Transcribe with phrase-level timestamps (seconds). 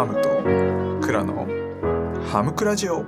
[0.00, 0.30] ハムと
[1.06, 1.46] クラの
[2.32, 3.04] ハムクラジオ。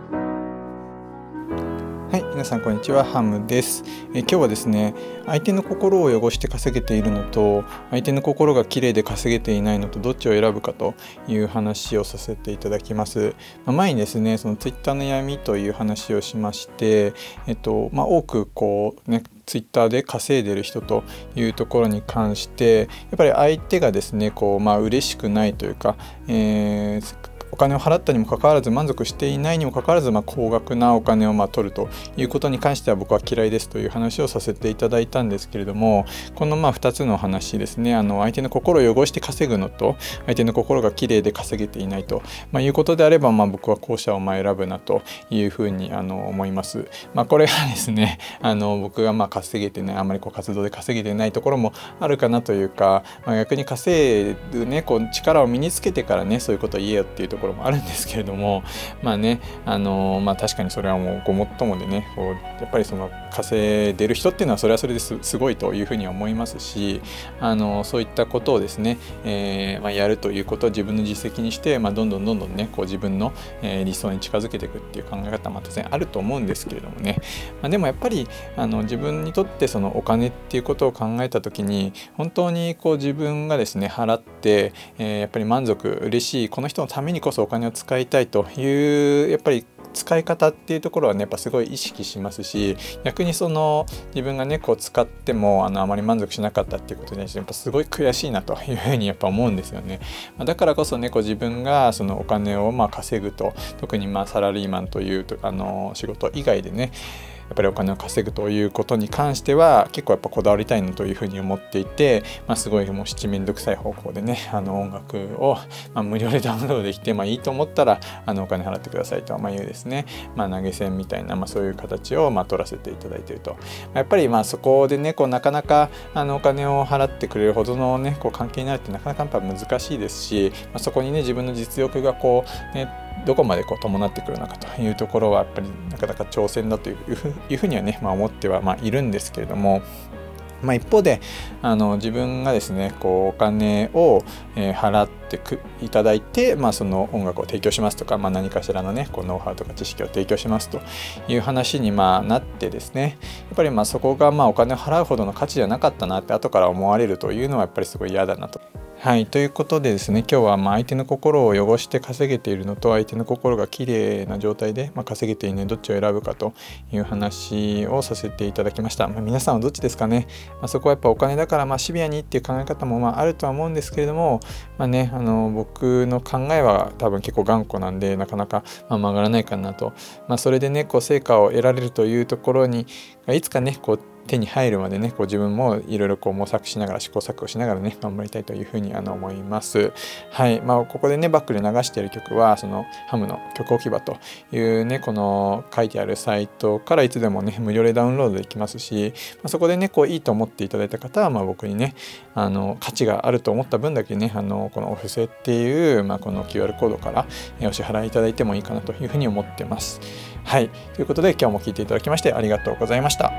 [2.11, 3.83] はい皆さんこんにちはハムです。
[4.12, 4.94] え今日はですね
[5.24, 10.92] 相手の心を汚して稼げているのと相手の心が綺麗で稼げていないのとどっちを選ぶかと
[11.26, 13.35] いう話をさせていただきます、
[13.65, 17.15] まあ、前にですねそのツイッターの闇という話をしまして
[17.47, 25.97] えっとまあ多くこうねツイッターで稼いでる人というところに関してやっぱり相手がですねこうまあ嬉しくないというか、
[26.29, 46.88] えーお金を払ったにもかかわらず満足していないにもかかわらず、まあ、高額なお金をま取るということに関しては僕は嫌いですという話をさせていただいたんですけれどもこのまあ2つの話ですねあの相手の心を汚して稼ぐのと相手の心がきれいで稼げていないと、まあ、いうことであれば、まあ、僕は後者をま選ぶなというふうにあの思います。
[47.15, 58.62] まあ、これがですね あの僕がま稼げてないあまりこう活動で稼げてないところもあるかなというか、まあ、逆に稼ぐねこう力を身につけてからねそういうことを言えよっていうところころもあるんですけれども
[59.02, 62.26] まあねあのまあ確かにそれはもうごもっともでねこう
[62.62, 67.02] やっぱりその稼いでる人っていうのはそれはそれですすごいというふうに思いますし
[67.40, 77.18] あのそういったことをですね、えー、まあ、やるということを自分の実績にして、まあ、どんどんどんどんねこう自分の、えー、理想に近づけていくっていう考え方も当然あると思うんですけれどもね、
[77.60, 100.00] まあ、でもやっぱりあの自分にとってそのお金っていうことを考えた時に本当にこう自分がですね払って、えー、やっぱり満足嬉しいこの人のためにこそお金を使いたいというやっぱり使い方っていうところはねやっぱすごい意識しますし逆にその自分がねこう使ってもあのあまり満足しなかったっていうことにやっぱすごい悔しいなというふうにやっぱ思うんですよね。
[100.39, 106.91] だからこそねこう自分がそのお金をまあ稼ぐと特にまあサラリーマンというとあの仕事以外でね
[107.53, 115.56] っぱりお金を稼ぐということに関しては結構やっぱこだわりたいなというふうに思っていて、まあ、すごいもう七面倒くさい方向でねあの音楽を、
[115.95, 123.57] まあ、無料で ダウンロードできて、まあ、いいと思ったらあのお金払ってくださいと、まあ、いうですね、まあ、投げ銭みたいな、まあ、そういう形を、まあ、取らせていただいていると。
[123.95, 139.83] やっぱりまあそこでねこうなかなかあのお金を払ってくれるほどのねこう関係になるってなかなかやっぱ難しいですし、まあ、そこにね自分の実力がこうねどこまでこう伴ってくるのかというところはやっぱりなかなか挑戦だというふうにはね、まあ、思ってはまいるんですけれども。
[140.62, 141.21] まあ、一方で
[141.61, 144.23] あの自分がですねこうお金を、
[144.56, 150.81] え、払ってくいただいて、まあ、その音楽を提供しますとか、まあ、何かしらのねこうノウハウとか知識を提供しますと
[151.29, 153.19] いう話にまあなってですね
[153.49, 158.61] やっぱりまあそこがまあお金を払うほどの価値じゃなかったなって後から思われるというのはやっぱりすごい嫌だなと。
[159.03, 166.55] はい、ということでですね今日はま相手の心を汚して稼げているのと相手の心が綺麗な状態で、ま稼げていないどっちを選ぶかと
[166.93, 170.29] いう話をさせていただきました、まあ、皆さんはどっちですかね、
[170.61, 174.39] まあ、そこはやっぱお金だからまあシビアにっていう考え方もまあるとは思うんですけれども、
[174.79, 179.95] まあね、あの僕の考えは多分結構頑固なんでなかなかま曲がらないかなと、
[180.29, 182.87] まそれでねこう成果を得られるというところに
[183.27, 189.93] いつかねこう手に入るまでねこう自分もいろいろこう模索しながら試行錯誤しながらね頑張りたいというふうにあの思います。
[190.31, 190.60] はい。
[190.60, 194.16] まあここでねバックで流している曲はそのハムの曲置き場と
[194.53, 201.94] いうねこの書いてあるサイトからいつでもね無料でダウンロードできますし、まあ、そこでねこういいと思っていただいた方はまあ僕にね
[202.34, 207.27] あの価値があると思った分だけねあのこのお布施っていう、まあ、この QR コードから
[207.69, 210.00] お支払いいただいてもいいかなというふうに思ってます。
[210.44, 210.69] はい。
[210.94, 213.32] ということで今日も聴いていただきましてありがとうございました。